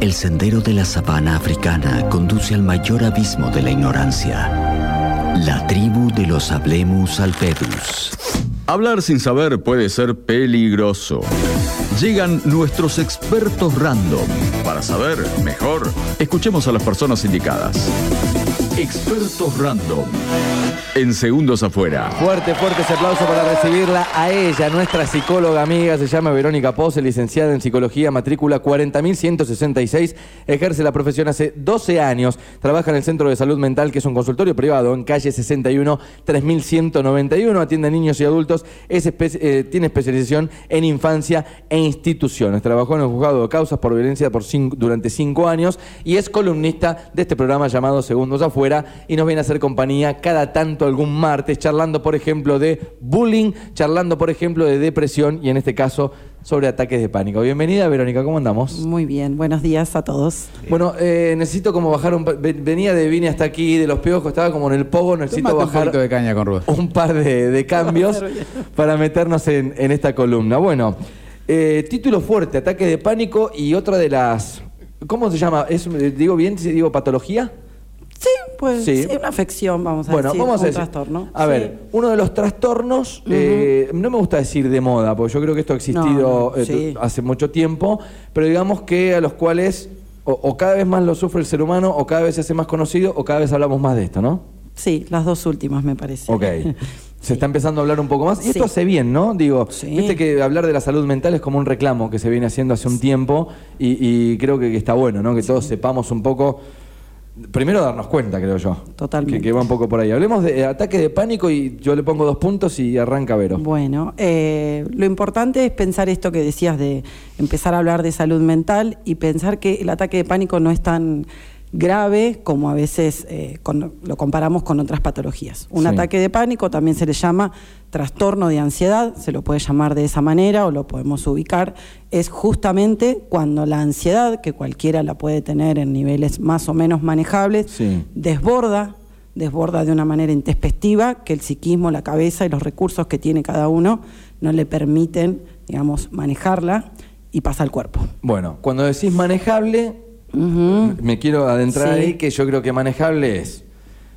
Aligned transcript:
El 0.00 0.12
sendero 0.12 0.60
de 0.60 0.74
la 0.74 0.84
sabana 0.84 1.34
africana 1.34 2.08
conduce 2.08 2.54
al 2.54 2.62
mayor 2.62 3.02
abismo 3.02 3.50
de 3.50 3.62
la 3.62 3.72
ignorancia. 3.72 5.34
La 5.44 5.66
tribu 5.66 6.12
de 6.12 6.24
los 6.24 6.52
Hablemus 6.52 7.18
alpedus. 7.18 8.12
Hablar 8.66 9.02
sin 9.02 9.18
saber 9.18 9.60
puede 9.60 9.88
ser 9.88 10.14
peligroso. 10.14 11.20
Llegan 12.00 12.40
nuestros 12.44 13.00
expertos 13.00 13.74
random. 13.74 14.26
Para 14.62 14.82
saber 14.82 15.18
mejor, 15.42 15.90
escuchemos 16.20 16.68
a 16.68 16.72
las 16.72 16.82
personas 16.84 17.24
indicadas. 17.24 17.88
Expertos 18.76 19.58
random. 19.58 20.04
En 20.94 21.12
segundos 21.14 21.62
afuera. 21.62 22.10
Fuerte, 22.10 22.54
fuerte 22.54 22.82
ese 22.82 22.94
aplauso 22.94 23.24
para 23.26 23.44
recibirla 23.54 24.08
a 24.14 24.30
ella, 24.30 24.68
nuestra 24.70 25.06
psicóloga 25.06 25.62
amiga, 25.62 25.98
se 25.98 26.06
llama 26.06 26.30
Verónica 26.30 26.74
Pose, 26.74 27.02
licenciada 27.02 27.52
en 27.52 27.60
psicología, 27.60 28.10
matrícula 28.10 28.62
40.166, 28.62 30.16
ejerce 30.46 30.82
la 30.82 30.90
profesión 30.90 31.28
hace 31.28 31.52
12 31.54 32.00
años, 32.00 32.38
trabaja 32.60 32.90
en 32.90 32.96
el 32.96 33.02
Centro 33.04 33.28
de 33.28 33.36
Salud 33.36 33.58
Mental, 33.58 33.92
que 33.92 33.98
es 33.98 34.04
un 34.06 34.14
consultorio 34.14 34.56
privado 34.56 34.94
en 34.94 35.04
calle 35.04 35.30
61, 35.30 36.00
3191, 36.24 37.60
atiende 37.60 37.88
a 37.88 37.90
niños 37.90 38.20
y 38.20 38.24
adultos, 38.24 38.64
eh, 38.88 39.68
tiene 39.70 39.86
especialización 39.88 40.50
en 40.68 40.84
infancia 40.84 41.44
e 41.68 41.78
instituciones, 41.78 42.62
trabajó 42.62 42.96
en 42.96 43.02
el 43.02 43.08
juzgado 43.08 43.42
de 43.42 43.48
causas 43.48 43.78
por 43.78 43.94
violencia 43.94 44.30
por 44.30 44.42
durante 44.76 45.10
5 45.10 45.48
años 45.48 45.78
y 46.02 46.16
es 46.16 46.28
columnista 46.30 47.10
de 47.12 47.22
este 47.22 47.36
programa 47.36 47.68
llamado 47.68 48.02
Segundos 48.02 48.42
Afuera 48.42 49.04
y 49.06 49.16
nos 49.16 49.26
viene 49.26 49.40
a 49.40 49.42
hacer 49.42 49.60
compañía 49.60 50.20
cada 50.20 50.52
tanto 50.52 50.77
algún 50.86 51.12
martes, 51.12 51.58
charlando, 51.58 52.02
por 52.02 52.14
ejemplo, 52.14 52.58
de 52.58 52.80
bullying, 53.00 53.52
charlando, 53.74 54.18
por 54.18 54.30
ejemplo, 54.30 54.64
de 54.64 54.78
depresión 54.78 55.40
y 55.42 55.50
en 55.50 55.56
este 55.56 55.74
caso 55.74 56.12
sobre 56.42 56.68
ataques 56.68 57.00
de 57.00 57.08
pánico. 57.08 57.40
Bienvenida, 57.40 57.88
Verónica, 57.88 58.24
¿cómo 58.24 58.38
andamos? 58.38 58.78
Muy 58.80 59.04
bien, 59.04 59.36
buenos 59.36 59.60
días 59.60 59.96
a 59.96 60.02
todos. 60.02 60.48
Bueno, 60.68 60.94
eh, 60.98 61.34
necesito 61.36 61.72
como 61.72 61.90
bajar 61.90 62.14
un... 62.14 62.24
Venía 62.24 62.94
de 62.94 63.08
Vine 63.08 63.28
hasta 63.28 63.44
aquí, 63.44 63.76
de 63.76 63.86
los 63.86 63.98
piojos, 63.98 64.28
estaba 64.28 64.50
como 64.50 64.68
en 64.72 64.78
el 64.78 64.86
pogo, 64.86 65.16
necesito 65.16 65.54
bajar 65.56 65.88
un, 65.88 65.92
de 65.92 66.08
caña 66.08 66.34
con 66.34 66.62
un 66.66 66.88
par 66.88 67.12
de, 67.12 67.66
cambios 67.66 68.24
para 68.74 68.96
meternos 68.96 69.46
en, 69.48 69.74
esta 69.92 70.14
columna. 70.14 70.58
Bueno, 70.58 70.96
eh, 71.46 71.86
título 71.90 72.20
fuerte, 72.20 72.58
ataque 72.58 72.86
de 72.86 72.98
pánico 72.98 73.50
y 73.54 73.74
otra 73.74 73.98
de 73.98 74.08
las... 74.08 74.62
¿Cómo 75.06 75.30
se 75.30 75.38
llama? 75.38 75.66
¿Es, 75.68 75.88
¿Digo 76.16 76.34
bien 76.34 76.58
si 76.58 76.72
digo 76.72 76.90
patología? 76.90 77.52
Pues 78.58 78.84
sí. 78.84 79.06
una 79.16 79.28
afección, 79.28 79.84
vamos 79.84 80.08
a 80.08 80.12
bueno, 80.12 80.30
decir. 80.30 80.40
Vamos 80.40 80.62
a 80.62 80.66
un 80.66 80.72
trastorno. 80.72 81.28
A 81.32 81.46
ver, 81.46 81.78
uno 81.92 82.08
de 82.08 82.16
los 82.16 82.34
trastornos, 82.34 83.22
eh, 83.30 83.88
no 83.94 84.10
me 84.10 84.18
gusta 84.18 84.38
decir 84.38 84.68
de 84.68 84.80
moda, 84.80 85.14
porque 85.14 85.32
yo 85.32 85.40
creo 85.40 85.54
que 85.54 85.60
esto 85.60 85.74
ha 85.74 85.76
existido 85.76 86.52
eh, 86.56 86.94
hace 87.00 87.22
mucho 87.22 87.50
tiempo, 87.50 88.00
pero 88.32 88.48
digamos 88.48 88.82
que 88.82 89.14
a 89.14 89.20
los 89.20 89.34
cuales 89.34 89.90
o, 90.24 90.56
cada 90.56 90.74
vez 90.74 90.86
más 90.86 91.02
lo 91.04 91.14
sufre 91.14 91.40
el 91.40 91.46
ser 91.46 91.62
humano, 91.62 91.90
o 91.90 92.06
cada 92.06 92.22
vez 92.22 92.34
se 92.34 92.42
hace 92.42 92.52
más 92.52 92.66
conocido, 92.66 93.14
o 93.16 93.24
cada 93.24 93.38
vez 93.38 93.52
hablamos 93.52 93.80
más 93.80 93.96
de 93.96 94.04
esto, 94.04 94.20
¿no? 94.20 94.42
Sí, 94.74 95.06
las 95.08 95.24
dos 95.24 95.46
últimas 95.46 95.84
me 95.84 95.96
parece. 95.96 96.30
Ok. 96.30 96.44
Se 97.20 97.32
está 97.32 97.46
empezando 97.46 97.80
a 97.80 97.82
hablar 97.82 97.98
un 97.98 98.06
poco 98.06 98.26
más. 98.26 98.46
Y 98.46 98.50
esto 98.50 98.64
hace 98.64 98.84
bien, 98.84 99.12
¿no? 99.12 99.34
Digo, 99.34 99.66
viste 99.66 100.14
que 100.14 100.40
hablar 100.40 100.64
de 100.66 100.72
la 100.72 100.80
salud 100.80 101.04
mental 101.04 101.34
es 101.34 101.40
como 101.40 101.58
un 101.58 101.66
reclamo 101.66 102.10
que 102.10 102.20
se 102.20 102.30
viene 102.30 102.46
haciendo 102.46 102.74
hace 102.74 102.86
un 102.86 103.00
tiempo 103.00 103.48
y, 103.76 104.38
creo 104.38 104.56
que, 104.56 104.70
que, 104.70 104.76
está 104.76 104.92
bueno, 104.92 105.20
¿no? 105.20 105.34
Que 105.34 105.42
todos 105.42 105.64
sepamos 105.64 106.12
un 106.12 106.22
poco 106.22 106.60
Primero 107.50 107.80
darnos 107.80 108.06
cuenta, 108.08 108.38
creo 108.38 108.56
yo. 108.56 108.76
Totalmente. 108.96 109.40
Que, 109.40 109.52
va 109.52 109.62
un 109.62 109.68
poco 109.68 109.88
por 109.88 110.00
ahí. 110.00 110.10
Hablemos 110.10 110.42
de 110.42 110.64
ataque 110.64 110.98
de 110.98 111.10
pánico 111.10 111.50
y 111.50 111.78
yo 111.80 111.94
le 111.94 112.02
pongo 112.02 112.24
dos 112.24 112.36
puntos 112.38 112.78
y 112.78 112.98
arranca 112.98 113.36
Vero. 113.36 113.58
Bueno, 113.58 114.14
eh, 114.16 114.86
lo 114.90 115.06
importante 115.06 115.64
es 115.64 115.70
pensar 115.70 116.08
esto 116.08 116.32
que 116.32 116.42
decías 116.42 116.78
de 116.78 117.04
empezar 117.38 117.74
a 117.74 117.78
hablar 117.78 118.02
de 118.02 118.12
salud 118.12 118.40
mental 118.40 118.98
y 119.04 119.16
pensar 119.16 119.58
que 119.58 119.76
el 119.76 119.88
ataque 119.88 120.18
de 120.18 120.24
pánico 120.24 120.60
no 120.60 120.70
es 120.70 120.80
tan 120.80 121.26
grave 121.72 122.40
como 122.42 122.70
a 122.70 122.74
veces 122.74 123.26
eh, 123.28 123.58
lo 124.02 124.16
comparamos 124.16 124.62
con 124.62 124.80
otras 124.80 125.00
patologías. 125.00 125.68
Un 125.70 125.86
ataque 125.86 126.18
de 126.18 126.30
pánico 126.30 126.70
también 126.70 126.96
se 126.96 127.06
le 127.06 127.12
llama 127.12 127.52
trastorno 127.90 128.48
de 128.48 128.58
ansiedad, 128.58 129.14
se 129.16 129.32
lo 129.32 129.42
puede 129.42 129.60
llamar 129.60 129.94
de 129.94 130.04
esa 130.04 130.20
manera 130.20 130.66
o 130.66 130.70
lo 130.70 130.86
podemos 130.86 131.26
ubicar, 131.26 131.74
es 132.10 132.28
justamente 132.28 133.22
cuando 133.28 133.66
la 133.66 133.80
ansiedad, 133.80 134.40
que 134.40 134.52
cualquiera 134.52 135.02
la 135.02 135.16
puede 135.16 135.42
tener 135.42 135.78
en 135.78 135.92
niveles 135.92 136.40
más 136.40 136.68
o 136.68 136.74
menos 136.74 137.02
manejables, 137.02 137.66
desborda, 138.14 138.96
desborda 139.34 139.84
de 139.84 139.92
una 139.92 140.04
manera 140.04 140.32
intespectiva, 140.32 141.22
que 141.24 141.32
el 141.32 141.40
psiquismo, 141.40 141.90
la 141.90 142.02
cabeza 142.02 142.44
y 142.44 142.48
los 142.48 142.62
recursos 142.62 143.06
que 143.06 143.18
tiene 143.18 143.42
cada 143.42 143.68
uno 143.68 144.00
no 144.40 144.52
le 144.52 144.66
permiten, 144.66 145.42
digamos, 145.66 146.12
manejarla 146.12 146.92
y 147.32 147.40
pasa 147.40 147.62
al 147.62 147.70
cuerpo. 147.70 148.00
Bueno, 148.22 148.58
cuando 148.60 148.84
decís 148.84 149.12
manejable, 149.12 150.07
me 150.32 151.18
quiero 151.18 151.48
adentrar 151.48 151.90
ahí, 151.90 152.14
que 152.14 152.30
yo 152.30 152.46
creo 152.46 152.62
que 152.62 152.72
manejable 152.72 153.38
es. 153.38 153.64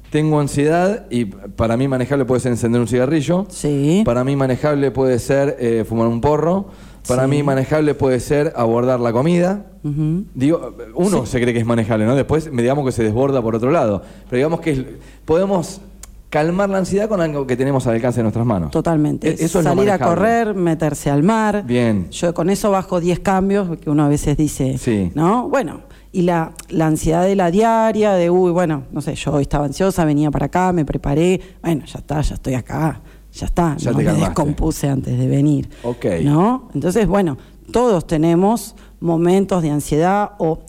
Tengo 0.09 0.41
ansiedad 0.41 1.05
y 1.09 1.25
para 1.25 1.77
mí 1.77 1.87
manejable 1.87 2.25
puede 2.25 2.41
ser 2.41 2.51
encender 2.51 2.81
un 2.81 2.87
cigarrillo. 2.87 3.45
Sí. 3.49 4.01
Para 4.05 4.25
mí 4.25 4.35
manejable 4.35 4.91
puede 4.91 5.19
ser 5.19 5.55
eh, 5.59 5.85
fumar 5.87 6.07
un 6.07 6.19
porro. 6.19 6.67
Para 7.07 7.27
mí 7.27 7.41
manejable 7.43 7.95
puede 7.95 8.19
ser 8.19 8.53
abordar 8.55 8.99
la 8.99 9.13
comida. 9.13 9.67
Digo, 9.83 10.75
uno 10.95 11.25
se 11.25 11.41
cree 11.41 11.53
que 11.53 11.59
es 11.59 11.65
manejable, 11.65 12.05
¿no? 12.05 12.15
Después 12.15 12.49
digamos 12.51 12.85
que 12.85 12.91
se 12.91 13.03
desborda 13.03 13.41
por 13.41 13.55
otro 13.55 13.71
lado. 13.71 14.03
Pero 14.29 14.37
digamos 14.37 14.59
que 14.59 14.97
podemos 15.25 15.81
calmar 16.31 16.69
la 16.69 16.79
ansiedad 16.79 17.07
con 17.07 17.21
algo 17.21 17.45
que 17.45 17.55
tenemos 17.55 17.85
al 17.85 17.95
alcance 17.95 18.19
de 18.19 18.23
nuestras 18.23 18.45
manos. 18.45 18.71
Totalmente. 18.71 19.29
E-, 19.29 19.45
eso 19.45 19.61
Salir 19.61 19.91
a 19.91 19.99
correr, 19.99 20.55
meterse 20.55 21.11
al 21.11 21.21
mar. 21.21 21.63
Bien. 21.67 22.09
Yo 22.09 22.33
con 22.33 22.49
eso 22.49 22.71
bajo 22.71 22.99
10 22.99 23.19
cambios, 23.19 23.77
que 23.77 23.89
uno 23.91 24.05
a 24.05 24.07
veces 24.07 24.37
dice, 24.37 24.79
sí. 24.79 25.11
¿no? 25.13 25.49
Bueno, 25.49 25.81
y 26.11 26.23
la, 26.23 26.53
la, 26.69 26.87
ansiedad 26.87 27.23
de 27.23 27.35
la 27.35 27.51
diaria, 27.51 28.13
de, 28.13 28.29
uy, 28.29 28.51
bueno, 28.51 28.83
no 28.91 29.01
sé, 29.01 29.13
yo 29.13 29.33
hoy 29.33 29.43
estaba 29.43 29.65
ansiosa, 29.65 30.03
venía 30.05 30.31
para 30.31 30.47
acá, 30.47 30.71
me 30.73 30.85
preparé, 30.85 31.39
bueno, 31.61 31.85
ya 31.85 31.99
está, 31.99 32.21
ya 32.21 32.35
estoy 32.35 32.55
acá, 32.55 33.01
ya 33.33 33.45
está, 33.45 33.77
ya 33.77 33.91
no 33.91 33.97
me 33.97 34.03
descompuse 34.05 34.89
antes 34.89 35.17
de 35.19 35.27
venir. 35.27 35.69
Ok. 35.83 36.05
¿No? 36.23 36.69
Entonces, 36.73 37.07
bueno, 37.07 37.37
todos 37.71 38.07
tenemos 38.07 38.75
momentos 39.01 39.61
de 39.63 39.69
ansiedad 39.69 40.31
o, 40.39 40.59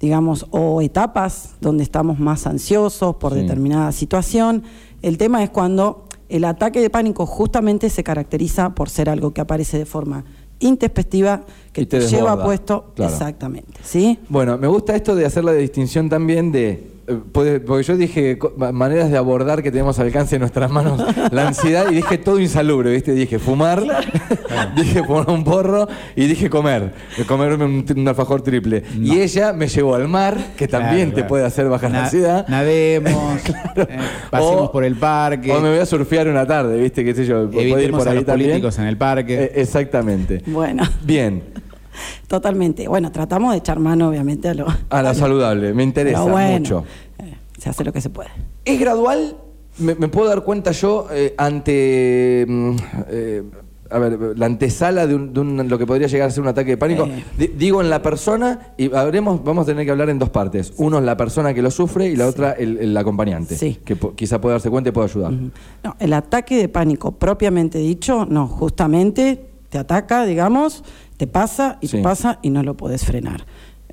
digamos, 0.00 0.46
o 0.50 0.80
etapas 0.80 1.56
donde 1.60 1.84
estamos 1.84 2.18
más 2.18 2.46
ansiosos 2.46 3.16
por 3.16 3.34
determinada 3.34 3.92
situación. 3.92 4.62
El 5.02 5.18
tema 5.18 5.42
es 5.42 5.50
cuando 5.50 6.06
el 6.28 6.44
ataque 6.44 6.80
de 6.80 6.88
pánico 6.88 7.26
justamente 7.26 7.90
se 7.90 8.02
caracteriza 8.04 8.74
por 8.74 8.88
ser 8.88 9.10
algo 9.10 9.34
que 9.34 9.40
aparece 9.40 9.78
de 9.78 9.84
forma 9.84 10.24
intespectiva 10.60 11.44
que 11.72 11.84
te, 11.86 12.00
lleva 12.00 12.42
puesto 12.42 12.92
exactamente, 12.96 13.80
¿sí? 13.82 14.18
Bueno, 14.28 14.56
me 14.58 14.68
gusta 14.68 14.94
esto 14.94 15.16
de 15.16 15.26
hacer 15.26 15.44
la 15.44 15.52
distinción 15.52 16.08
también 16.08 16.52
de 16.52 16.91
porque 17.32 17.82
yo 17.82 17.96
dije 17.96 18.38
maneras 18.72 19.10
de 19.10 19.16
abordar 19.16 19.62
que 19.62 19.70
tenemos 19.72 19.98
al 19.98 20.06
alcance 20.06 20.36
de 20.36 20.40
nuestras 20.40 20.70
manos 20.70 21.02
la 21.32 21.48
ansiedad 21.48 21.90
y 21.90 21.96
dije 21.96 22.18
todo 22.18 22.38
insalubre, 22.38 22.92
¿viste? 22.92 23.12
Dije 23.12 23.38
fumar, 23.38 23.82
dije 24.76 25.02
poner 25.02 25.30
un 25.30 25.42
porro 25.42 25.88
y 26.14 26.26
dije 26.26 26.48
comer, 26.48 26.92
comerme 27.26 27.64
un, 27.64 28.08
alfajor 28.08 28.42
triple. 28.42 28.84
Y 29.00 29.18
ella 29.18 29.52
me 29.52 29.68
llevó 29.68 29.94
al 29.94 30.08
mar, 30.08 30.36
que 30.56 30.68
también 30.68 31.12
te 31.12 31.24
puede 31.24 31.44
hacer 31.44 31.68
bajar 31.68 31.90
la 31.90 32.04
ansiedad. 32.04 32.46
Nademos, 32.48 33.40
eh, 33.76 33.98
pasemos 34.30 34.70
por 34.70 34.84
el 34.84 34.96
parque. 34.96 35.52
O 35.52 35.60
me 35.60 35.70
voy 35.70 35.78
a 35.78 35.86
surfear 35.86 36.28
una 36.28 36.46
tarde, 36.46 36.78
¿viste? 36.78 37.04
¿Qué 37.04 37.14
sé 37.14 37.24
yo? 37.24 37.44
ir 37.44 37.90
por 37.90 38.08
ahí 38.08 38.18
a 38.18 38.20
los 38.20 38.24
políticos 38.24 38.78
en 38.78 38.84
el 38.84 38.96
parque. 38.96 39.44
Eh, 39.44 39.52
exactamente. 39.56 40.42
Bueno. 40.46 40.84
Bien. 41.02 41.42
Totalmente. 42.26 42.88
Bueno, 42.88 43.12
tratamos 43.12 43.52
de 43.52 43.58
echar 43.58 43.78
mano, 43.78 44.08
obviamente, 44.08 44.48
a 44.48 44.54
lo. 44.54 44.66
A 44.90 45.02
la 45.02 45.14
saludable, 45.14 45.74
me 45.74 45.82
interesa 45.82 46.24
mucho. 46.24 46.84
Eh, 47.18 47.34
se 47.58 47.70
hace 47.70 47.84
lo 47.84 47.92
que 47.92 48.00
se 48.00 48.10
puede. 48.10 48.30
¿Es 48.64 48.78
gradual? 48.78 49.36
¿Me, 49.78 49.94
puedo 49.94 50.28
dar 50.28 50.44
cuenta 50.44 50.72
yo 50.72 51.06
eh, 51.10 51.34
ante. 51.38 52.44
Mm, 52.48 52.76
eh, 53.08 53.42
a 53.90 53.98
ver, 53.98 54.38
la 54.38 54.46
antesala 54.46 55.06
de, 55.06 55.18
lo 55.18 55.78
que 55.78 55.86
podría 55.86 56.06
llegar 56.06 56.28
a 56.28 56.30
ser 56.30 56.42
un 56.42 56.48
ataque 56.48 56.70
de 56.70 56.76
pánico. 56.78 57.06
digo 57.36 57.82
en 57.82 57.90
la 57.90 58.00
persona, 58.00 58.72
y 58.78 58.94
habremos, 58.94 59.44
vamos 59.44 59.64
a 59.64 59.66
tener 59.66 59.84
que 59.84 59.90
hablar 59.90 60.08
en 60.08 60.18
dos 60.18 60.30
partes. 60.30 60.72
Uno 60.78 60.98
es 60.98 61.04
la 61.04 61.16
persona 61.16 61.52
que 61.52 61.60
lo 61.60 61.70
sufre 61.70 62.08
y 62.08 62.16
la 62.16 62.26
otra 62.26 62.52
el, 62.52 62.96
acompañante. 62.96 63.56
Sí. 63.56 63.78
Que 63.84 63.96
quizá 64.16 64.40
pueda 64.40 64.54
darse 64.54 64.70
cuenta 64.70 64.88
y 64.88 64.92
pueda 64.92 65.08
ayudar. 65.08 65.32
No, 65.32 65.96
el 65.98 66.12
ataque 66.14 66.56
de 66.56 66.68
pánico 66.68 67.12
propiamente 67.12 67.78
dicho, 67.78 68.24
no, 68.24 68.46
justamente 68.48 69.51
te 69.72 69.78
ataca, 69.78 70.26
digamos, 70.26 70.84
te 71.16 71.26
pasa 71.26 71.78
y 71.80 71.88
te 71.88 72.02
pasa 72.02 72.38
y 72.42 72.50
no 72.50 72.62
lo 72.62 72.76
puedes 72.76 73.06
frenar. 73.06 73.46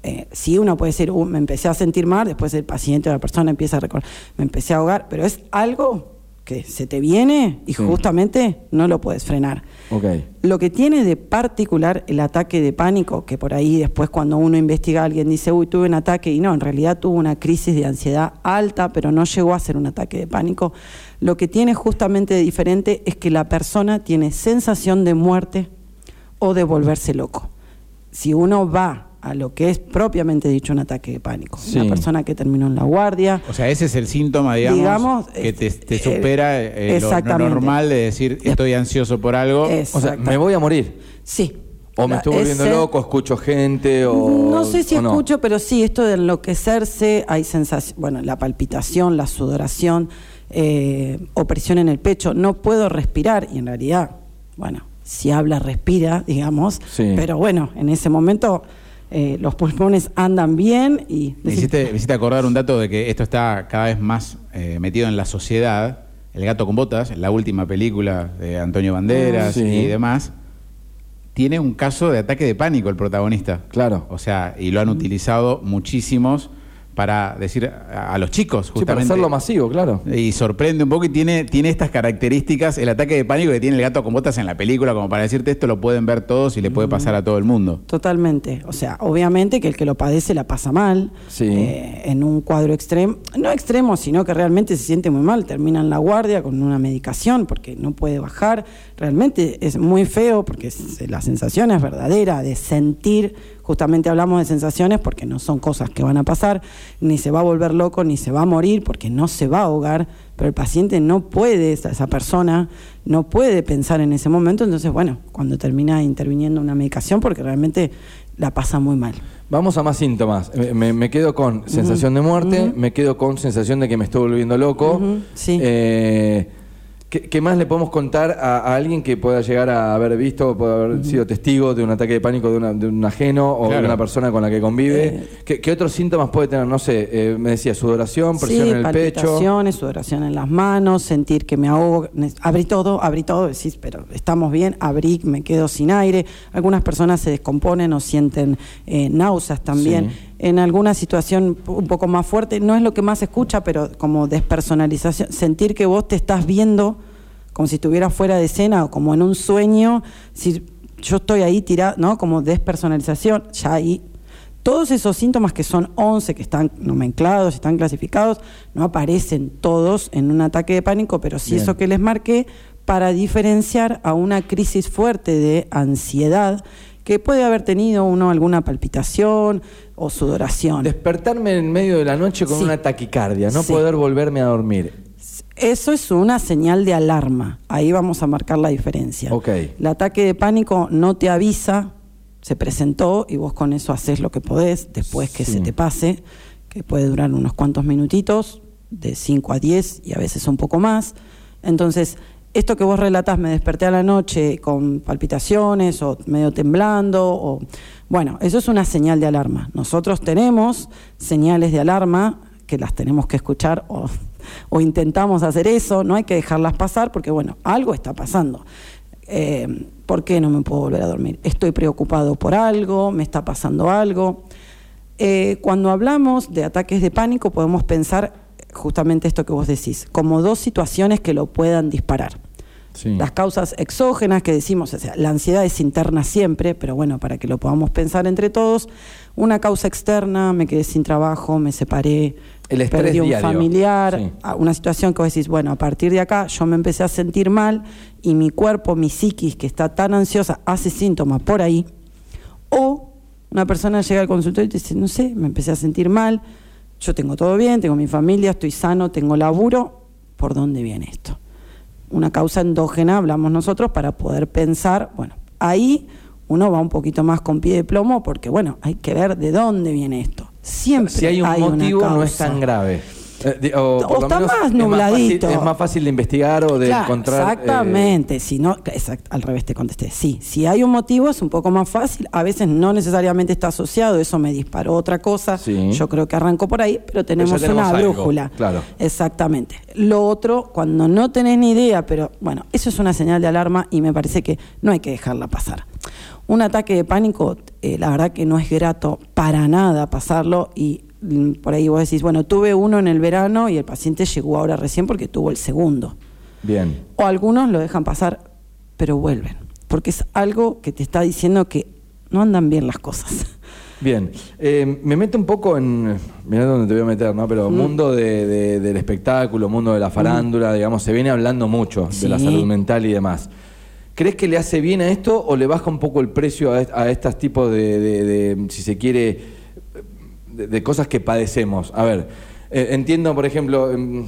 Eh, 0.04 0.28
sí, 0.34 0.58
uno 0.58 0.76
puede 0.76 0.90
decir, 0.90 1.10
uh, 1.10 1.24
me 1.24 1.38
empecé 1.38 1.70
a 1.70 1.74
sentir 1.74 2.06
mal, 2.06 2.28
después 2.28 2.54
el 2.54 2.66
paciente 2.66 3.10
o 3.10 3.14
la 3.14 3.20
persona 3.20 3.50
empieza 3.50 3.78
a 3.78 3.80
recordar, 3.80 4.08
me 4.36 4.44
empecé 4.44 4.74
a 4.74 4.78
ahogar, 4.78 5.08
pero 5.10 5.26
es 5.26 5.40
algo 5.52 6.19
que 6.50 6.64
se 6.64 6.88
te 6.88 7.00
viene 7.00 7.60
y 7.68 7.74
justamente 7.74 8.62
no 8.72 8.88
lo 8.88 9.00
puedes 9.00 9.24
frenar. 9.24 9.62
Okay. 9.92 10.28
Lo 10.42 10.58
que 10.58 10.72
tiene 10.72 11.04
de 11.04 11.16
particular 11.16 12.04
el 12.08 12.20
ataque 12.20 12.60
de 12.60 12.74
pánico, 12.74 13.24
que 13.24 13.38
por 13.38 13.54
ahí 13.54 13.78
después 13.78 14.10
cuando 14.10 14.38
uno 14.38 14.58
investiga 14.58 15.04
alguien 15.04 15.30
dice, 15.30 15.52
uy, 15.52 15.68
tuve 15.68 15.86
un 15.86 15.94
ataque, 15.94 16.34
y 16.34 16.40
no, 16.40 16.52
en 16.52 16.60
realidad 16.60 16.98
tuvo 16.98 17.20
una 17.20 17.38
crisis 17.38 17.76
de 17.76 17.86
ansiedad 17.86 18.34
alta, 18.42 18.92
pero 18.92 19.12
no 19.12 19.26
llegó 19.26 19.54
a 19.54 19.60
ser 19.60 19.78
un 19.78 19.86
ataque 19.86 20.18
de 20.18 20.26
pánico, 20.26 20.74
lo 21.20 21.38
que 21.38 21.48
tiene 21.48 21.76
justamente 21.76 22.34
de 22.34 22.42
diferente 22.42 23.04
es 23.06 23.16
que 23.16 23.30
la 23.30 23.48
persona 23.48 24.04
tiene 24.04 24.32
sensación 24.32 25.06
de 25.06 25.14
muerte 25.14 25.70
o 26.40 26.56
de 26.56 26.64
volverse 26.64 27.14
loco. 27.14 27.50
Si 28.10 28.34
uno 28.34 28.68
va 28.68 29.09
a 29.22 29.34
lo 29.34 29.54
que 29.54 29.70
es 29.70 29.80
propiamente 29.80 30.48
dicho 30.50 30.72
un 30.74 30.80
ataque 30.80 31.12
de 31.14 31.20
pánico. 31.20 31.58
Sí. 31.58 31.78
Una 31.80 31.90
persona 31.90 32.24
que 32.24 32.36
terminó 32.36 32.68
en 32.68 32.76
la 32.76 32.84
guardia. 32.84 33.42
O 33.50 33.54
sea, 33.54 33.68
ese 33.70 33.86
es 33.86 33.96
el 33.96 34.08
síntoma, 34.08 34.56
digamos, 34.56 34.80
Digamos, 34.80 35.28
que 35.28 35.54
te, 35.54 35.70
te 35.72 35.96
eh, 35.96 36.00
supera 36.00 36.62
eh, 36.62 36.72
lo- 36.86 36.90
lo, 36.92 36.96
exactamente. 37.08 37.50
normal 37.54 37.90
de 37.90 37.96
decir 37.96 38.38
estoy 38.44 38.74
ansioso 38.74 39.20
por 39.20 39.36
algo. 39.36 39.68
O 39.94 40.00
sea, 40.02 40.16
me 40.16 40.38
voy 40.38 40.54
a 40.54 40.60
morir. 40.60 41.00
Sí. 41.24 41.54
O 41.98 42.08
me 42.08 42.16
estoy 42.16 42.34
volviendo 42.34 42.64
ese- 42.64 42.72
loco, 42.74 42.98
escucho 43.00 43.36
gente 43.36 44.06
o... 44.06 44.50
No 44.52 44.64
sé 44.64 44.84
si 44.84 44.96
no. 44.96 45.10
escucho, 45.10 45.42
pero 45.42 45.60
sí, 45.60 45.84
esto 45.84 46.04
de 46.06 46.14
enloquecerse, 46.14 47.26
hay 47.28 47.44
sensación, 47.44 48.00
bueno, 48.00 48.22
la 48.22 48.38
palpitación, 48.38 49.18
la 49.18 49.28
sudoración, 49.28 50.08
eh, 50.50 51.20
opresión 51.34 51.78
en 51.78 51.90
el 51.90 52.00
pecho, 52.00 52.34
no 52.34 52.62
puedo 52.62 52.88
respirar 52.88 53.50
y 53.52 53.58
en 53.58 53.66
realidad, 53.66 54.12
bueno, 54.56 54.86
si 55.04 55.32
habla, 55.32 55.60
respira, 55.60 56.24
digamos, 56.26 56.80
Sí. 56.90 57.14
pero 57.18 57.38
bueno, 57.38 57.70
en 57.76 57.90
ese 57.90 58.10
momento 58.10 58.64
eh, 59.12 59.38
los 59.42 59.56
pulmones 59.56 60.12
andan 60.16 60.56
bien 60.56 61.06
y... 61.10 61.36
Me 61.44 61.54
hiciste, 61.54 61.86
me 61.86 61.96
hiciste 61.98 62.14
acordar 62.14 62.46
un 62.46 62.54
dato 62.54 62.80
de 62.80 62.90
que 62.90 63.10
esto 63.10 63.24
está 63.24 63.68
cada 63.70 63.86
vez 63.86 64.00
más 64.00 64.38
eh, 64.54 64.78
metido 64.80 65.08
en 65.08 65.16
la 65.18 65.26
sociedad. 65.26 66.04
El 66.34 66.46
gato 66.46 66.66
con 66.66 66.76
botas, 66.76 67.18
la 67.18 67.32
última 67.32 67.66
película 67.66 68.26
de 68.40 68.60
Antonio 68.60 68.94
Banderas 68.94 69.48
Ah, 69.48 69.52
sí. 69.54 69.64
y 69.64 69.86
demás, 69.88 70.32
tiene 71.34 71.60
un 71.60 71.74
caso 71.74 72.12
de 72.12 72.20
ataque 72.20 72.46
de 72.46 72.54
pánico 72.56 72.90
el 72.90 72.96
protagonista. 72.96 73.62
Claro. 73.70 74.06
O 74.10 74.18
sea, 74.18 74.56
y 74.60 74.72
lo 74.72 74.80
han 74.82 74.90
utilizado 74.90 75.60
muchísimos 75.64 76.52
para 77.00 77.38
decir 77.40 77.66
a, 77.66 78.14
a 78.14 78.18
los 78.18 78.30
chicos, 78.30 78.66
Sí, 78.66 78.72
para 78.74 78.80
justamente. 78.82 79.14
hacerlo 79.14 79.30
masivo, 79.30 79.70
claro. 79.70 80.02
Y 80.06 80.34
sorprende 80.34 80.84
un 80.84 80.90
poco 80.90 81.06
y 81.06 81.10
tiene, 81.10 81.46
tiene 81.46 81.70
estas 81.70 81.92
características, 81.92 82.78
el 82.78 82.90
ataque 82.90 83.16
de 83.16 83.24
pánico 83.24 83.54
que 83.54 83.62
tiene 83.62 83.78
el 83.78 83.82
gato 83.82 84.04
con 84.04 84.14
botas 84.14 84.38
en 84.38 84.46
la 84.46 84.58
película, 84.58 84.94
como 84.94 85.08
para 85.08 85.24
decirte 85.24 85.52
esto 85.52 85.66
lo 85.66 85.80
pueden 85.80 86.06
ver 86.06 86.20
todos 86.20 86.58
y 86.58 86.62
le 86.62 86.72
puede 86.72 86.90
pasar 86.90 87.16
a 87.16 87.24
todo 87.24 87.38
el 87.38 87.46
mundo. 87.46 87.80
Totalmente. 87.86 88.64
O 88.68 88.74
sea, 88.74 88.98
obviamente 89.00 89.62
que 89.62 89.70
el 89.70 89.78
que 89.78 89.86
lo 89.86 89.96
padece 89.96 90.34
la 90.34 90.44
pasa 90.46 90.74
mal. 90.74 91.12
Sí. 91.30 91.46
eh, 91.48 92.02
en 92.04 92.22
un 92.22 92.42
cuadro 92.42 92.74
extremo. 92.74 93.16
No 93.38 93.50
extremo, 93.50 93.96
sino 93.96 94.26
que 94.26 94.34
realmente 94.34 94.76
se 94.76 94.84
siente 94.84 95.10
muy 95.10 95.22
mal. 95.22 95.46
Termina 95.46 95.80
en 95.80 95.90
la 95.90 96.00
guardia 96.00 96.44
con 96.44 96.62
una 96.62 96.80
medicación 96.80 97.46
porque 97.46 97.78
no 97.78 97.94
puede 97.94 98.20
bajar. 98.20 98.66
Realmente 98.98 99.58
es 99.66 99.78
muy 99.78 100.04
feo 100.04 100.44
porque 100.44 100.68
es- 100.68 101.08
la 101.10 101.22
sensación 101.22 101.72
es 101.72 101.82
verdadera 101.82 102.42
de 102.42 102.58
sentir. 102.58 103.36
Justamente 103.70 104.10
hablamos 104.10 104.40
de 104.40 104.46
sensaciones 104.46 104.98
porque 105.00 105.28
no 105.28 105.38
son 105.38 105.60
cosas 105.60 105.92
que 105.92 106.02
van 106.02 106.18
a 106.18 106.24
pasar. 106.24 106.64
Ni 107.02 107.20
se 107.20 107.30
va 107.30 107.42
a 107.42 107.44
volver 107.44 107.72
loco, 107.72 108.04
ni 108.04 108.18
se 108.18 108.32
va 108.32 108.42
a 108.42 108.46
morir 108.48 108.84
porque 108.84 109.12
no 109.12 109.28
se 109.28 109.48
va 109.48 109.60
a 109.60 109.64
ahogar. 109.66 110.08
Pero 110.36 110.48
el 110.48 110.56
paciente 110.56 111.00
no 111.00 111.20
puede, 111.30 111.72
esa, 111.74 112.08
persona 112.08 112.68
no 113.06 113.30
puede 113.30 113.62
pensar 113.62 114.02
en 114.02 114.12
ese 114.12 114.28
momento. 114.28 114.64
Entonces, 114.64 114.92
bueno, 114.92 115.20
cuando 115.32 115.60
termina 115.60 116.02
interviniendo 116.02 116.60
una 116.60 116.74
medicación 116.74 117.20
porque 117.20 117.44
realmente 117.44 117.92
la 118.38 118.56
pasa 118.56 118.80
muy 118.80 118.96
mal. 118.96 119.14
Vamos 119.52 119.78
a 119.78 119.84
más 119.84 119.98
síntomas. 119.98 120.52
Me, 120.56 120.74
me- 120.74 120.94
me 120.94 121.10
quedo 121.12 121.36
con 121.36 121.70
sensación 121.70 122.16
de 122.16 122.22
muerte, 122.22 122.74
me 122.76 122.92
quedo 122.92 123.20
con 123.20 123.38
sensación 123.38 123.80
de 123.82 123.88
que 123.88 123.98
me 123.98 124.06
estoy 124.06 124.22
volviendo 124.22 124.58
loco. 124.58 125.00
Sí. 125.36 125.60
Eh, 125.62 126.50
¿qué, 127.10 127.22
qué 127.24 127.42
más 127.42 127.58
le 127.58 127.66
podemos 127.66 127.90
contar 127.90 128.32
a, 128.40 128.60
a 128.60 128.76
alguien 128.76 129.02
que 129.04 129.18
pueda 129.18 129.42
llegar 129.42 129.70
a 129.70 129.96
haber 129.96 130.16
visto 130.18 130.50
o 130.50 130.58
pueda 130.58 130.86
haber 130.86 131.04
sido 131.06 131.26
testigo 131.28 131.74
de 131.74 131.84
un 131.84 131.90
ataque 131.90 132.14
de 132.14 132.22
pánico 132.22 132.50
de, 132.52 132.58
una- 132.58 132.74
de 132.74 132.88
un 132.88 133.04
ajeno 133.04 133.54
o 133.58 133.70
de 133.70 133.80
una 133.80 133.98
persona 133.98 134.32
con 134.32 134.42
la 134.42 134.50
que 134.50 134.62
convive? 134.62 135.06
Eh. 135.08 135.28
¿Qué, 135.44 135.60
qué 135.62 135.72
otros 135.72 135.92
síntomas 135.92 136.30
puede 136.30 136.48
tener? 136.48 136.66
No 136.68 136.80
sé, 136.80 137.10
eh, 137.12 137.36
me 137.38 137.52
decía 137.52 137.74
sudoración, 137.76 138.38
presión 138.40 138.64
sí, 138.66 138.70
en 138.72 138.78
el 138.78 138.92
pecho. 138.92 139.40
sudoración 139.72 140.24
en 140.24 140.36
las 140.36 140.48
manos, 140.50 141.04
sentir 141.04 141.46
que 141.46 141.58
me 141.58 141.68
ahogo. 141.68 142.08
Abrí 142.42 142.66
todo, 142.66 143.04
abrí 143.04 143.24
todo, 143.24 143.48
decís, 143.48 143.78
pero 143.78 144.06
estamos 144.14 144.52
bien, 144.52 144.78
abrí, 144.80 145.20
me 145.24 145.42
quedo 145.42 145.68
sin 145.68 145.92
aire. 145.92 146.26
Algunas 146.54 146.82
personas 146.84 147.20
se 147.22 147.32
descomponen 147.32 147.92
o 147.94 148.00
sienten 148.00 148.58
eh, 148.86 149.10
náuseas 149.10 149.62
también. 149.64 150.10
Sí. 150.12 150.26
En 150.40 150.58
alguna 150.58 150.94
situación 150.94 151.58
un 151.68 151.88
poco 151.88 152.08
más 152.08 152.26
fuerte, 152.26 152.60
no 152.60 152.76
es 152.76 152.82
lo 152.82 152.94
que 152.94 153.02
más 153.02 153.20
se 153.20 153.26
escucha, 153.26 153.64
pero 153.64 153.92
como 153.98 154.28
despersonalización, 154.28 155.32
sentir 155.32 155.76
que 155.76 155.86
vos 155.86 156.08
te 156.08 156.16
estás 156.16 156.46
viendo 156.46 156.98
como 157.54 157.68
si 157.68 157.76
estuvieras 157.76 158.14
fuera 158.14 158.38
de 158.38 158.46
escena 158.46 158.86
o 158.86 158.90
como 158.90 159.14
en 159.14 159.22
un 159.22 159.36
sueño, 159.36 160.02
si 160.34 160.64
yo 161.02 161.18
estoy 161.18 161.42
ahí 161.42 161.62
tirado, 161.62 161.96
¿no? 161.98 162.18
Como 162.18 162.42
despersonalización, 162.42 163.52
ya 163.52 163.74
ahí 163.74 164.02
todos 164.64 164.92
esos 164.92 165.18
síntomas 165.18 165.54
que 165.54 165.64
son 165.64 165.92
11, 165.96 166.36
que 166.36 166.42
están 166.42 166.72
nomenclados, 166.78 167.56
están 167.56 167.78
clasificados, 167.78 168.40
no 168.74 168.84
aparecen 168.84 169.50
todos 169.50 170.10
en 170.14 170.32
un 170.32 170.42
ataque 170.42 170.74
de 170.74 170.82
pánico, 170.82 171.22
pero 171.22 171.40
sí 171.40 171.52
Bien. 171.52 171.64
eso 171.64 171.78
que 171.78 171.88
les 171.88 172.00
marqué 172.00 172.46
para 172.86 173.14
diferenciar 173.14 174.02
a 174.04 174.14
una 174.14 174.42
crisis 174.42 174.90
fuerte 174.90 175.38
de 175.38 175.68
ansiedad 175.72 176.64
que 177.10 177.18
puede 177.18 177.44
haber 177.44 177.64
tenido 177.64 178.06
uno 178.06 178.30
alguna 178.30 178.62
palpitación 178.62 179.64
o 179.96 180.12
sudoración. 180.12 180.84
Despertarme 180.84 181.58
en 181.58 181.72
medio 181.72 181.98
de 181.98 182.06
la 182.06 182.16
noche 182.16 182.46
con 182.46 182.60
Sí. 182.60 182.64
una 182.64 182.80
taquicardia, 182.84 183.50
no 183.50 183.64
Sí. 183.64 183.74
poder 183.74 183.96
volverme 183.96 184.42
a 184.42 184.46
dormir. 184.46 184.94
Eso 185.56 185.92
es 185.92 186.12
una 186.12 186.38
señal 186.38 186.86
de 186.86 186.94
alarma. 186.94 187.58
Ahí 187.68 187.92
vamos 187.92 188.22
a 188.22 188.28
marcar 188.28 188.60
la 188.60 188.70
diferencia. 188.70 189.32
El 189.48 189.88
ataque 189.88 190.24
de 190.24 190.36
pánico 190.36 190.88
no 190.92 191.16
te 191.18 191.30
avisa, 191.32 191.96
se 192.44 192.56
presentó 192.56 193.26
y 193.28 193.38
vos 193.38 193.54
con 193.54 193.74
eso 193.74 193.92
haces 193.92 194.20
lo 194.20 194.30
que 194.30 194.40
podés 194.40 194.94
después 194.94 195.32
que 195.32 195.46
Sí. 195.46 195.54
se 195.54 195.60
te 195.62 195.74
pase, 195.74 196.22
que 196.70 196.84
puede 196.84 197.08
durar 197.08 197.34
unos 197.34 197.54
cuantos 197.54 197.86
minutitos, 197.86 198.62
de 198.92 199.16
5 199.16 199.52
a 199.54 199.58
10 199.60 200.04
y 200.06 200.14
a 200.14 200.20
veces 200.20 200.48
un 200.48 200.58
poco 200.58 200.78
más. 200.78 201.16
Entonces, 201.64 202.18
esto 202.54 202.76
que 202.76 202.84
vos 202.84 203.00
relatás, 203.00 203.38
me 203.38 203.50
desperté 203.50 203.86
a 203.86 203.92
la 203.92 204.04
noche 204.04 204.58
con 204.60 205.02
palpitaciones 205.02 206.02
o 206.02 206.18
medio 206.26 206.52
temblando, 206.52 207.30
o 207.30 207.60
bueno, 208.08 208.38
eso 208.42 208.58
es 208.58 208.68
una 208.68 208.86
señal 208.86 209.20
de 209.20 209.28
alarma. 209.28 209.70
Nosotros 209.74 210.22
tenemos 210.22 210.90
señales 211.18 211.72
de 211.72 211.80
alarma 211.80 212.42
que 212.66 212.78
las 212.78 212.94
tenemos 212.94 213.28
que 213.28 213.36
escuchar 213.36 213.86
o, 213.88 214.10
intentamos 214.80 215.44
hacer 215.44 215.68
eso, 215.68 216.04
no 216.04 216.16
hay 216.16 216.24
que 216.24 216.36
dejarlas 216.36 216.74
pasar 216.74 217.12
porque 217.12 217.30
bueno, 217.30 217.58
algo 217.64 217.94
está 217.94 218.14
pasando. 218.14 218.66
Eh, 219.28 219.88
¿Por 220.06 220.24
qué 220.24 220.42
no 220.42 220.50
me 220.50 220.64
puedo 220.64 220.82
volver 220.82 221.04
a 221.04 221.08
dormir? 221.08 221.40
Estoy 221.44 221.72
preocupado 221.72 222.34
por 222.34 222.56
algo, 222.56 223.12
me 223.12 223.22
está 223.22 223.46
pasando 223.46 223.90
algo. 223.90 224.44
Eh, 225.20 225.60
cuando 225.62 225.92
hablamos 225.92 226.52
de 226.52 226.64
ataques 226.64 227.02
de 227.02 227.12
pánico 227.12 227.52
podemos 227.52 227.84
pensar 227.84 228.49
justamente 228.74 229.28
esto 229.28 229.46
que 229.46 229.54
vos 229.54 229.68
decís, 229.68 230.08
como 230.12 230.42
dos 230.42 230.60
situaciones 230.60 231.20
que 231.20 231.34
lo 231.34 231.48
puedan 231.48 231.90
disparar. 231.90 232.40
Sí. 232.94 233.16
Las 233.16 233.32
causas 233.32 233.76
exógenas 233.78 234.42
que 234.42 234.52
decimos, 234.52 234.94
o 234.94 235.00
sea, 235.00 235.14
la 235.16 235.30
ansiedad 235.30 235.64
es 235.64 235.80
interna 235.80 236.24
siempre, 236.24 236.74
pero 236.76 236.96
bueno, 236.96 237.20
para 237.20 237.38
que 237.38 237.48
lo 237.48 237.58
podamos 237.60 237.92
pensar 237.92 238.26
entre 238.28 238.50
todos, 238.50 238.90
una 239.36 239.60
causa 239.60 239.88
externa, 239.88 240.54
me 240.54 240.66
quedé 240.68 240.84
sin 240.84 241.04
trabajo, 241.04 241.60
me 241.60 241.72
separé, 241.72 242.36
El 242.68 242.82
estrés 242.82 243.04
perdí 243.04 243.20
un 243.22 243.28
diario. 243.28 243.48
familiar, 243.48 244.20
Sí. 244.20 244.32
una 244.58 244.74
situación 244.74 245.14
que 245.14 245.22
vos 245.22 245.32
decís, 245.34 245.48
bueno, 245.48 245.72
a 245.72 245.76
partir 245.78 246.12
de 246.12 246.20
acá 246.20 246.48
yo 246.48 246.66
me 246.66 246.76
empecé 246.76 247.04
a 247.04 247.08
sentir 247.08 247.50
mal 247.50 247.84
y 248.22 248.34
mi 248.34 248.50
cuerpo, 248.50 248.96
mi 248.96 249.10
psiquis, 249.10 249.56
que 249.56 249.68
está 249.68 249.94
tan 249.96 250.14
ansiosa, 250.14 250.60
hace 250.66 250.90
síntomas 250.90 251.42
por 251.44 251.62
ahí. 251.62 251.86
O 252.70 253.14
una 253.52 253.66
persona 253.66 254.02
llega 254.02 254.22
al 254.22 254.28
consultorio 254.28 254.66
y 254.66 254.70
te 254.70 254.78
dice, 254.80 254.96
no 254.96 255.08
sé, 255.08 255.34
me 255.36 255.48
empecé 255.48 255.72
a 255.72 255.76
sentir 255.76 256.10
mal, 256.10 256.42
yo 257.00 257.16
tengo 257.16 257.36
todo 257.36 257.56
bien, 257.58 257.82
tengo 257.82 257.96
mi 257.96 258.08
familia, 258.08 258.52
estoy 258.52 258.72
sano, 258.72 259.12
tengo 259.12 259.36
laburo, 259.38 260.08
¿por 260.36 260.54
dónde 260.54 260.84
viene 260.84 261.08
esto? 261.10 261.40
Una 262.10 262.32
causa 262.32 262.62
endógena, 262.62 263.18
hablamos 263.18 263.52
nosotros, 263.52 263.92
para 263.92 264.14
poder 264.14 264.50
pensar, 264.50 265.12
bueno, 265.16 265.36
ahí 265.60 266.08
uno 266.48 266.72
va 266.72 266.80
un 266.80 266.90
poquito 266.90 267.24
más 267.24 267.42
con 267.42 267.62
pie 267.62 267.76
de 267.76 267.84
plomo 267.84 268.24
porque, 268.24 268.50
bueno, 268.50 268.80
hay 268.82 268.96
que 268.96 269.14
ver 269.14 269.38
de 269.38 269.52
dónde 269.52 269.92
viene 269.92 270.20
esto. 270.22 270.52
Siempre 270.62 271.14
si 271.14 271.26
hay 271.26 271.42
un 271.42 271.48
una 271.48 271.58
motivo, 271.58 272.02
no 272.02 272.24
es 272.24 272.32
causa. 272.32 272.48
tan 272.48 272.60
grave. 272.60 273.02
Eh, 273.44 273.72
o, 273.76 274.00
por 274.08 274.18
O 274.18 274.20
lo 274.22 274.26
está 274.28 274.40
menos 274.40 274.52
más 274.58 274.66
es 274.68 274.74
nubladito. 274.74 275.48
fácil- 275.48 275.60
Es 275.60 275.64
más, 275.66 275.78
fácil 275.78 276.04
de 276.04 276.10
investigar 276.10 276.66
o 276.66 276.78
de 276.80 276.88
Claro, 276.88 277.04
encontrar. 277.06 277.40
eh, 277.40 277.52
Exactamente, 277.54 278.40
si 278.40 278.60
no, 278.60 278.76
exact- 278.86 279.26
al 279.30 279.42
revés 279.42 279.66
te 279.66 279.74
contesté. 279.74 280.10
Sí, 280.12 280.40
si 280.42 280.66
hay 280.66 280.84
un 280.84 280.90
motivo 280.92 281.30
es 281.30 281.42
un 281.42 281.50
poco 281.50 281.72
más 281.72 281.88
fácil, 281.90 282.28
a 282.32 282.44
veces 282.44 282.68
no 282.68 282.92
necesariamente 282.94 283.54
está 283.54 283.68
asociado, 283.70 284.20
eso 284.20 284.40
me 284.40 284.52
disparó 284.52 284.94
otra 284.94 285.20
cosa. 285.20 285.58
Sí. 285.58 285.92
Yo 285.92 286.10
creo 286.10 286.28
que 286.28 286.36
arrancó 286.36 286.68
por 286.68 286.82
ahí, 286.82 287.00
pero 287.06 287.24
tenemos, 287.26 287.62
tenemos 287.62 287.88
una 287.88 287.98
algo, 287.98 288.14
brújula. 288.14 288.52
claro. 288.56 288.82
Exactamente. 289.00 289.76
Lo 289.96 290.26
otro, 290.28 290.72
cuando 290.74 291.08
no 291.08 291.32
tenés 291.32 291.58
ni 291.58 291.72
idea, 291.72 292.06
pero 292.06 292.32
bueno, 292.40 292.66
eso 292.72 292.90
es 292.90 293.00
una 293.00 293.14
señal 293.14 293.42
de 293.42 293.48
alarma 293.48 293.88
y 293.90 294.02
me 294.02 294.14
parece 294.14 294.44
que 294.44 294.60
no 294.82 294.92
hay 294.92 295.00
que 295.00 295.12
dejarla 295.12 295.48
pasar. 295.48 295.86
Un 296.48 296.62
ataque 296.62 296.96
de 296.96 297.04
pánico, 297.04 297.58
eh, 297.82 297.98
la 298.00 298.10
verdad 298.10 298.32
que 298.32 298.46
no 298.46 298.58
es 298.60 298.70
grato 298.70 299.20
para 299.34 299.68
nada 299.68 300.10
pasarlo 300.10 300.70
y 300.76 301.02
por 301.62 301.74
ahí 301.74 301.88
vos 301.88 302.00
decís, 302.00 302.22
bueno, 302.22 302.46
tuve 302.46 302.74
uno 302.74 303.00
en 303.00 303.08
el 303.08 303.20
verano 303.20 303.70
y 303.70 303.78
el 303.78 303.86
paciente 303.86 304.26
llegó 304.26 304.58
ahora 304.58 304.76
recién 304.78 305.06
porque 305.08 305.28
tuvo 305.28 305.50
el 305.52 305.58
segundo. 305.58 306.16
Bien. 306.64 306.98
O 307.16 307.26
algunos 307.26 307.70
lo 307.70 307.80
dejan 307.80 308.04
pasar, 308.04 308.40
pero 308.98 309.18
vuelven. 309.18 309.58
Porque 309.88 310.10
es 310.12 310.24
algo 310.34 310.82
que 310.82 310.92
te 310.92 311.04
está 311.04 311.22
diciendo 311.22 311.68
que 311.68 311.88
no 312.30 312.42
andan 312.42 312.70
bien 312.70 312.88
las 312.88 313.00
cosas. 313.00 313.46
Bien, 314.02 314.32
Eh, 314.58 315.02
me 315.04 315.18
meto 315.18 315.38
un 315.38 315.44
poco 315.44 315.78
en, 315.78 316.16
mirá 316.46 316.64
dónde 316.64 316.88
te 316.88 316.94
voy 316.94 317.02
a 317.02 317.06
meter, 317.06 317.36
¿no? 317.36 317.44
Mm. 317.46 317.50
Pero 317.50 317.70
mundo 317.70 318.16
de- 318.16 318.46
de- 318.48 318.80
del 318.80 318.96
espectáculo, 318.96 319.68
mundo 319.68 319.94
de 319.94 320.00
la 320.00 320.10
farándula, 320.10 320.72
digamos, 320.74 321.04
se 321.04 321.12
viene 321.12 321.30
hablando 321.30 321.68
mucho 321.68 322.08
de 322.22 322.30
la 322.30 322.40
salud 322.40 322.64
mental 322.64 323.06
y 323.06 323.12
demás. 323.12 323.50
¿Crees 324.16 324.36
que 324.36 324.48
le 324.48 324.56
hace 324.58 324.80
bien 324.80 325.02
a 325.02 325.10
esto 325.10 325.44
o 325.46 325.58
le 325.58 325.68
baja 325.68 325.90
un 325.90 326.00
poco 326.00 326.22
el 326.22 326.30
precio 326.30 326.72
a, 326.74 326.78
a 326.94 327.10
estos 327.12 327.38
tipos 327.38 327.70
de, 327.74 328.66
si 328.70 328.84
se 328.84 328.98
quiere, 328.98 329.38
de, 330.60 330.68
de 330.68 330.84
cosas 330.84 331.08
que 331.08 331.20
padecemos? 331.20 331.92
A 331.96 332.04
ver, 332.04 332.28
eh, 332.72 332.90
entiendo, 332.92 333.34
por 333.34 333.46
ejemplo, 333.46 333.92
em, 333.92 334.26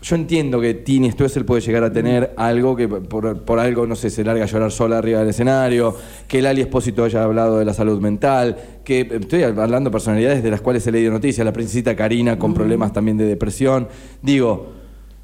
yo 0.00 0.16
entiendo 0.16 0.60
que 0.60 0.74
Tini 0.74 1.10
Stoessel 1.10 1.44
puede 1.44 1.60
llegar 1.60 1.84
a 1.84 1.92
tener 1.92 2.32
algo 2.36 2.76
que 2.76 2.88
por, 2.88 3.42
por 3.42 3.58
algo, 3.58 3.86
no 3.86 3.96
sé, 3.96 4.10
se 4.10 4.24
larga 4.24 4.44
a 4.44 4.46
llorar 4.46 4.70
sola 4.70 4.98
arriba 4.98 5.20
del 5.20 5.28
escenario, 5.28 5.94
que 6.26 6.40
Lali 6.40 6.60
Espósito 6.60 7.04
haya 7.04 7.24
hablado 7.24 7.58
de 7.58 7.64
la 7.64 7.74
salud 7.74 8.00
mental, 8.00 8.56
que 8.84 9.00
eh, 9.00 9.08
estoy 9.20 9.42
hablando 9.42 9.90
de 9.90 9.92
personalidades 9.92 10.42
de 10.42 10.50
las 10.50 10.60
cuales 10.60 10.86
he 10.86 10.92
leído 10.92 11.12
noticias, 11.12 11.44
la 11.44 11.52
princesita 11.52 11.94
Karina 11.94 12.38
con 12.38 12.54
problemas 12.54 12.92
también 12.92 13.16
de 13.16 13.24
depresión. 13.24 13.88
Digo, 14.22 14.72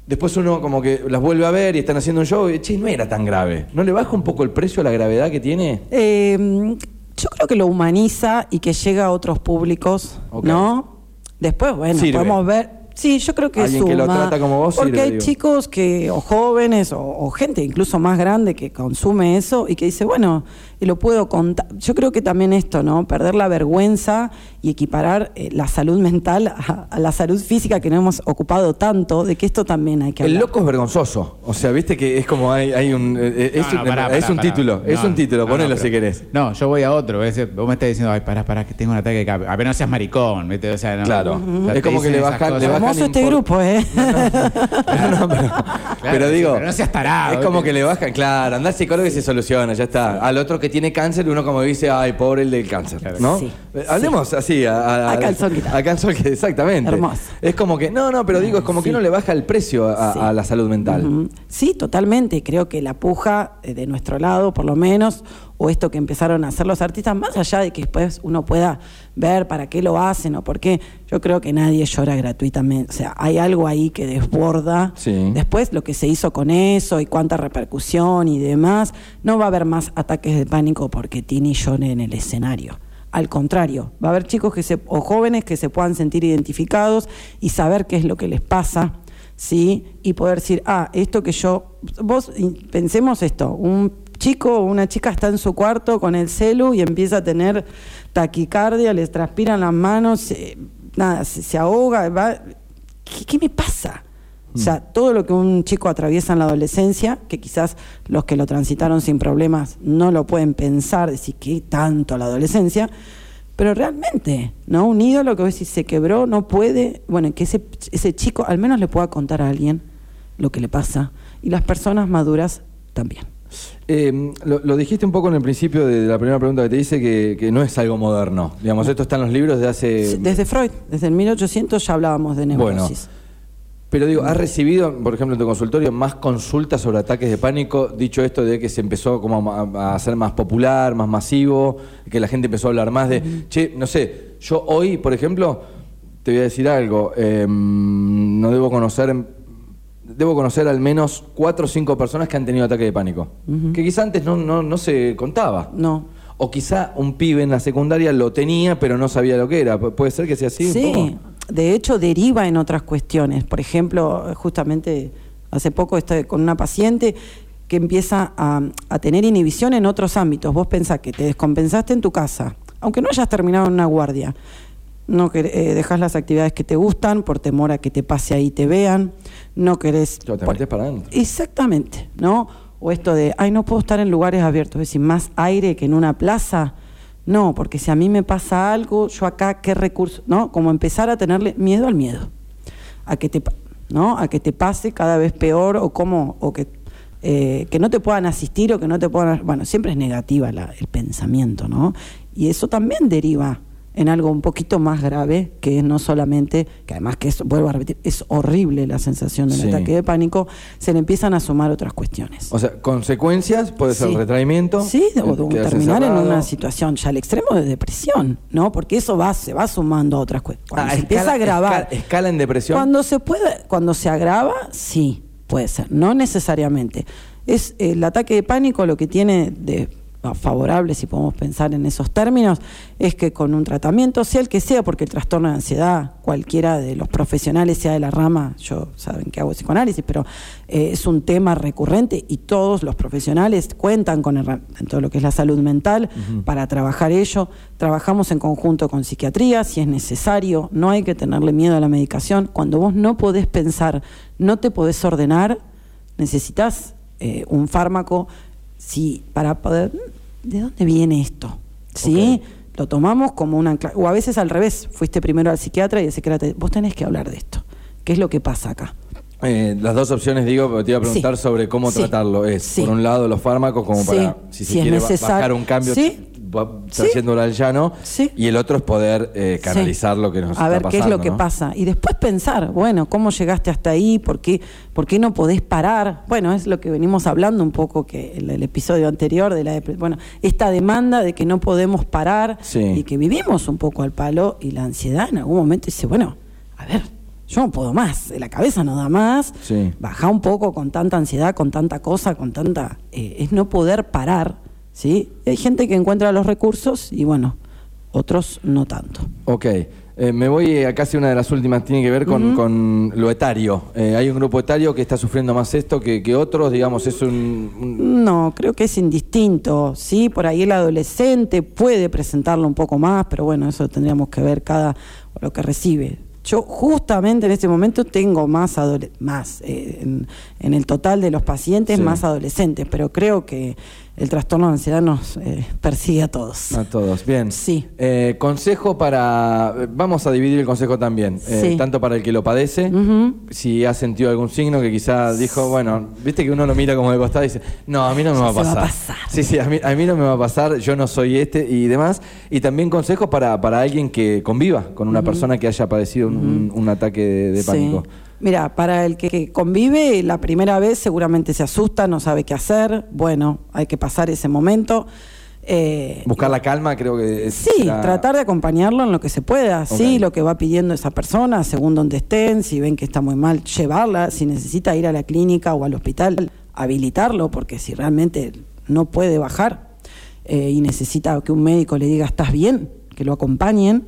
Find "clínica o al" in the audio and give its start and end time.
375.23-375.95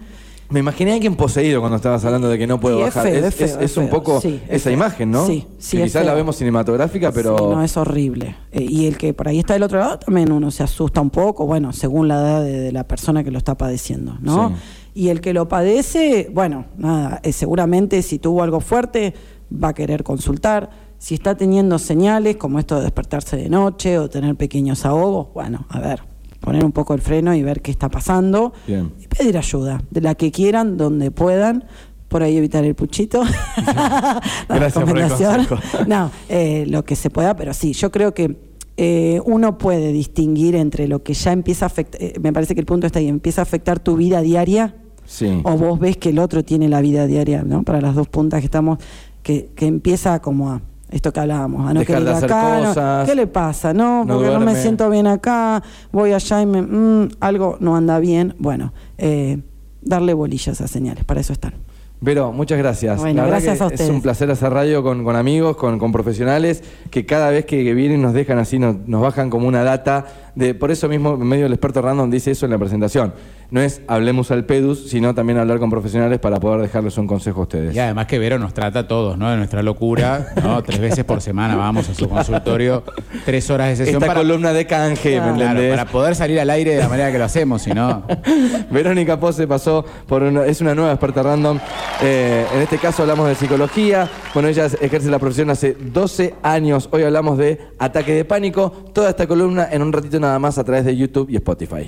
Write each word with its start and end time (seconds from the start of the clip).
Me 0.49 0.61
imaginé 0.61 0.91
a 0.91 0.93
alguien 0.95 1.15
poseído 1.15 1.59
cuando 1.59 1.75
estabas 1.75 2.03
hablando 2.05 2.29
de 2.29 2.37
que 2.37 2.47
no 2.47 2.59
puedo 2.59 2.79
es 2.79 2.95
bajar. 2.95 3.11
feo, 3.11 3.25
es, 3.25 3.41
es 3.41 3.73
feo, 3.73 3.83
un 3.83 3.89
poco 3.89 4.21
Sí, 4.21 4.41
esa 4.47 4.71
imagen, 4.71 5.11
¿no? 5.11 5.25
Sí, 5.25 5.45
sí, 5.57 5.81
quizás 5.81 6.05
la 6.05 6.13
vemos 6.13 6.37
cinematográfica, 6.37 7.11
pero... 7.11 7.37
Sí, 7.37 7.43
no, 7.43 7.63
es 7.63 7.75
horrible. 7.75 8.35
Eh, 8.51 8.63
y 8.63 8.87
el 8.87 8.97
que 8.97 9.13
por 9.13 9.27
ahí 9.27 9.39
está 9.39 9.53
del 9.53 9.63
otro 9.63 9.79
lado 9.79 9.99
también 9.99 10.31
uno 10.31 10.49
se 10.51 10.63
asusta 10.63 11.01
un 11.01 11.09
poco, 11.09 11.45
bueno, 11.45 11.73
según 11.73 12.07
la 12.07 12.15
edad 12.15 12.43
de, 12.43 12.59
de 12.59 12.71
la 12.71 12.87
persona 12.87 13.23
que 13.23 13.31
lo 13.31 13.37
está 13.37 13.55
padeciendo, 13.57 14.17
¿no? 14.21 14.49
Sí. 14.49 14.55
Y 14.93 15.09
el 15.09 15.21
que 15.21 15.33
lo 15.33 15.47
padece, 15.47 16.29
bueno, 16.33 16.65
nada, 16.77 17.19
eh, 17.23 17.31
seguramente 17.33 18.01
si 18.01 18.17
tuvo 18.17 18.41
algo 18.41 18.61
fuerte 18.61 19.13
va 19.51 19.69
a 19.69 19.73
querer 19.73 20.03
consultar. 20.03 20.69
Si 20.97 21.13
está 21.13 21.35
teniendo 21.35 21.77
señales 21.77 22.37
como 22.37 22.57
esto 22.57 22.77
de 22.77 22.81
despertarse 22.81 23.37
de 23.37 23.49
noche 23.49 23.99
o 23.99 24.09
tener 24.09 24.35
pequeños 24.35 24.85
ahogos, 24.85 25.27
bueno, 25.35 25.67
a 25.69 25.79
ver, 25.79 26.01
poner 26.39 26.63
un 26.65 26.71
poco 26.71 26.93
el 26.93 27.01
freno 27.01 27.33
y 27.35 27.43
ver 27.43 27.61
qué 27.61 27.71
está 27.71 27.89
pasando 27.89 28.53
Bien. 28.67 28.91
y 28.99 29.07
pedir 29.07 29.37
ayuda, 29.37 29.81
de 29.91 30.01
la 30.01 30.15
que 30.15 30.31
quieran, 30.31 30.77
donde 30.77 31.11
puedan. 31.11 31.65
Por 32.07 32.23
ahí 32.23 32.37
evitar 32.37 32.63
el 32.63 32.73
puchito. 32.73 33.21
La 33.65 34.21
Gracias 34.47 34.83
por 34.85 34.97
el 34.97 35.09
recomendación. 35.09 35.47
No, 35.87 36.09
eh, 36.29 36.65
lo 36.67 36.85
que 36.85 36.95
se 36.95 37.09
pueda, 37.09 37.35
pero 37.35 37.53
sí, 37.53 37.73
yo 37.73 37.91
creo 37.91 38.13
que 38.13 38.37
eh, 38.77 39.19
uno 39.25 39.57
puede 39.57 39.91
distinguir 39.91 40.55
entre 40.55 40.87
lo 40.87 41.03
que 41.03 41.13
ya 41.13 41.33
empieza 41.33 41.65
a 41.65 41.67
afectar, 41.67 41.99
me 42.21 42.31
parece 42.31 42.53
que 42.53 42.61
el 42.61 42.65
punto 42.65 42.87
está 42.87 42.99
ahí, 42.99 43.07
empieza 43.09 43.41
a 43.41 43.43
afectar 43.43 43.79
tu 43.79 43.97
vida 43.97 44.21
diaria 44.21 44.75
Sí. 45.05 45.39
o 45.43 45.57
vos 45.57 45.79
ves 45.79 45.97
que 45.97 46.09
el 46.09 46.19
otro 46.19 46.43
tiene 46.43 46.67
la 46.69 46.81
vida 46.81 47.07
diaria, 47.07 47.41
¿no? 47.43 47.63
Para 47.63 47.79
las 47.81 47.95
dos 47.95 48.07
puntas 48.09 48.41
que 48.41 48.45
estamos, 48.45 48.77
que, 49.23 49.49
que 49.55 49.65
empieza 49.65 50.21
como 50.21 50.51
a 50.51 50.61
esto 50.89 51.11
que 51.11 51.19
hablábamos, 51.19 51.69
a 51.69 51.73
no 51.73 51.79
Dejar 51.81 51.99
de 51.99 52.05
querer 52.05 52.09
ir 52.09 52.15
hacer 52.15 52.31
acá, 52.31 52.59
no, 52.59 52.67
cosas. 52.69 53.09
¿qué 53.09 53.15
le 53.15 53.27
pasa? 53.27 53.73
No, 53.73 54.05
No 54.05 54.13
porque 54.15 54.27
no 54.31 54.39
me 54.39 54.45
duerme. 54.45 54.61
siento 54.61 54.89
bien 54.89 55.07
acá, 55.07 55.61
voy 55.91 56.13
allá 56.13 56.41
y 56.41 56.45
me, 56.45 56.61
mm, 56.61 57.09
algo 57.19 57.57
no 57.59 57.75
anda 57.75 57.99
bien. 57.99 58.35
Bueno, 58.39 58.73
eh, 58.97 59.41
darle 59.81 60.13
bolillas 60.13 60.61
a 60.61 60.67
señales, 60.67 61.03
para 61.03 61.19
eso 61.21 61.33
están. 61.33 61.53
Vero, 61.99 62.31
muchas 62.31 62.59
gracias. 62.59 62.99
Bueno, 62.99 63.17
La 63.17 63.23
verdad 63.23 63.41
gracias 63.43 63.57
que 63.57 63.63
a 63.63 63.67
Es 63.67 63.73
ustedes. 63.73 63.89
un 63.89 64.01
placer 64.03 64.29
hacer 64.29 64.53
radio 64.53 64.83
con, 64.83 65.03
con 65.03 65.15
amigos, 65.15 65.57
con, 65.57 65.79
con 65.79 65.91
profesionales, 65.91 66.63
que 66.91 67.05
cada 67.07 67.31
vez 67.31 67.45
que, 67.45 67.63
que 67.63 67.73
vienen 67.73 68.03
nos 68.03 68.13
dejan 68.13 68.37
así, 68.37 68.59
nos, 68.59 68.75
nos 68.87 69.01
bajan 69.01 69.29
como 69.31 69.47
una 69.47 69.63
data. 69.63 70.05
De, 70.35 70.53
por 70.53 70.69
eso 70.69 70.87
mismo, 70.87 71.15
en 71.15 71.23
medio 71.27 71.45
del 71.45 71.53
experto 71.53 71.81
random 71.81 72.11
dice 72.11 72.29
eso 72.29 72.45
en 72.45 72.51
la 72.51 72.59
presentación. 72.59 73.13
No 73.49 73.61
es 73.61 73.81
hablemos 73.87 74.29
al 74.29 74.45
PEDUS, 74.45 74.89
sino 74.89 75.15
también 75.15 75.39
hablar 75.39 75.57
con 75.57 75.71
profesionales 75.71 76.19
para 76.19 76.39
poder 76.39 76.61
dejarles 76.61 76.97
un 76.99 77.07
consejo 77.07 77.39
a 77.39 77.43
ustedes. 77.43 77.75
Y 77.75 77.79
además 77.79 78.05
que 78.05 78.19
Vero 78.19 78.37
nos 78.37 78.53
trata 78.53 78.79
a 78.79 78.87
todos, 78.87 79.17
¿no? 79.17 79.31
De 79.31 79.37
nuestra 79.37 79.63
locura, 79.63 80.33
¿no? 80.43 80.61
Tres 80.67 80.79
veces 80.79 81.03
por 81.05 81.21
semana 81.21 81.55
vamos 81.55 81.89
a 81.89 81.95
su 81.95 82.07
consultorio, 82.07 82.83
tres 83.25 83.49
horas 83.49 83.69
de 83.69 83.75
sesión 83.77 83.95
Esta 84.03 84.05
para, 84.13 84.19
columna 84.19 84.53
de 84.53 84.67
canje, 84.67 85.19
¿me 85.21 85.33
Claro, 85.33 85.41
entendés? 85.51 85.71
para 85.77 85.85
poder 85.89 86.13
salir 86.15 86.39
al 86.39 86.49
aire 86.51 86.75
de 86.75 86.79
la 86.81 86.89
manera 86.89 87.11
que 87.11 87.17
lo 87.17 87.23
hacemos, 87.25 87.63
si 87.63 87.71
no. 87.71 88.03
Verónica 88.69 89.19
Pose 89.19 89.47
pasó 89.47 89.83
por 90.07 90.21
una, 90.21 90.45
es 90.45 90.61
una 90.61 90.75
nueva 90.75 90.91
experta 90.91 91.23
random. 91.23 91.57
Eh, 92.01 92.45
en 92.53 92.61
este 92.61 92.77
caso 92.77 93.03
hablamos 93.03 93.27
de 93.27 93.35
psicología. 93.35 94.09
Bueno, 94.33 94.49
ella 94.49 94.65
ejerce 94.65 95.09
la 95.09 95.19
profesión 95.19 95.49
hace 95.49 95.73
12 95.73 96.35
años. 96.43 96.89
Hoy 96.91 97.03
hablamos 97.03 97.37
de 97.37 97.59
ataque 97.79 98.13
de 98.13 98.25
pánico. 98.25 98.71
Toda 98.93 99.09
esta 99.09 99.27
columna 99.27 99.67
en 99.71 99.81
un 99.81 99.91
ratito 99.91 100.19
nada 100.19 100.39
más 100.39 100.57
a 100.57 100.63
través 100.63 100.85
de 100.85 100.95
YouTube 100.95 101.29
y 101.29 101.35
Spotify. 101.35 101.85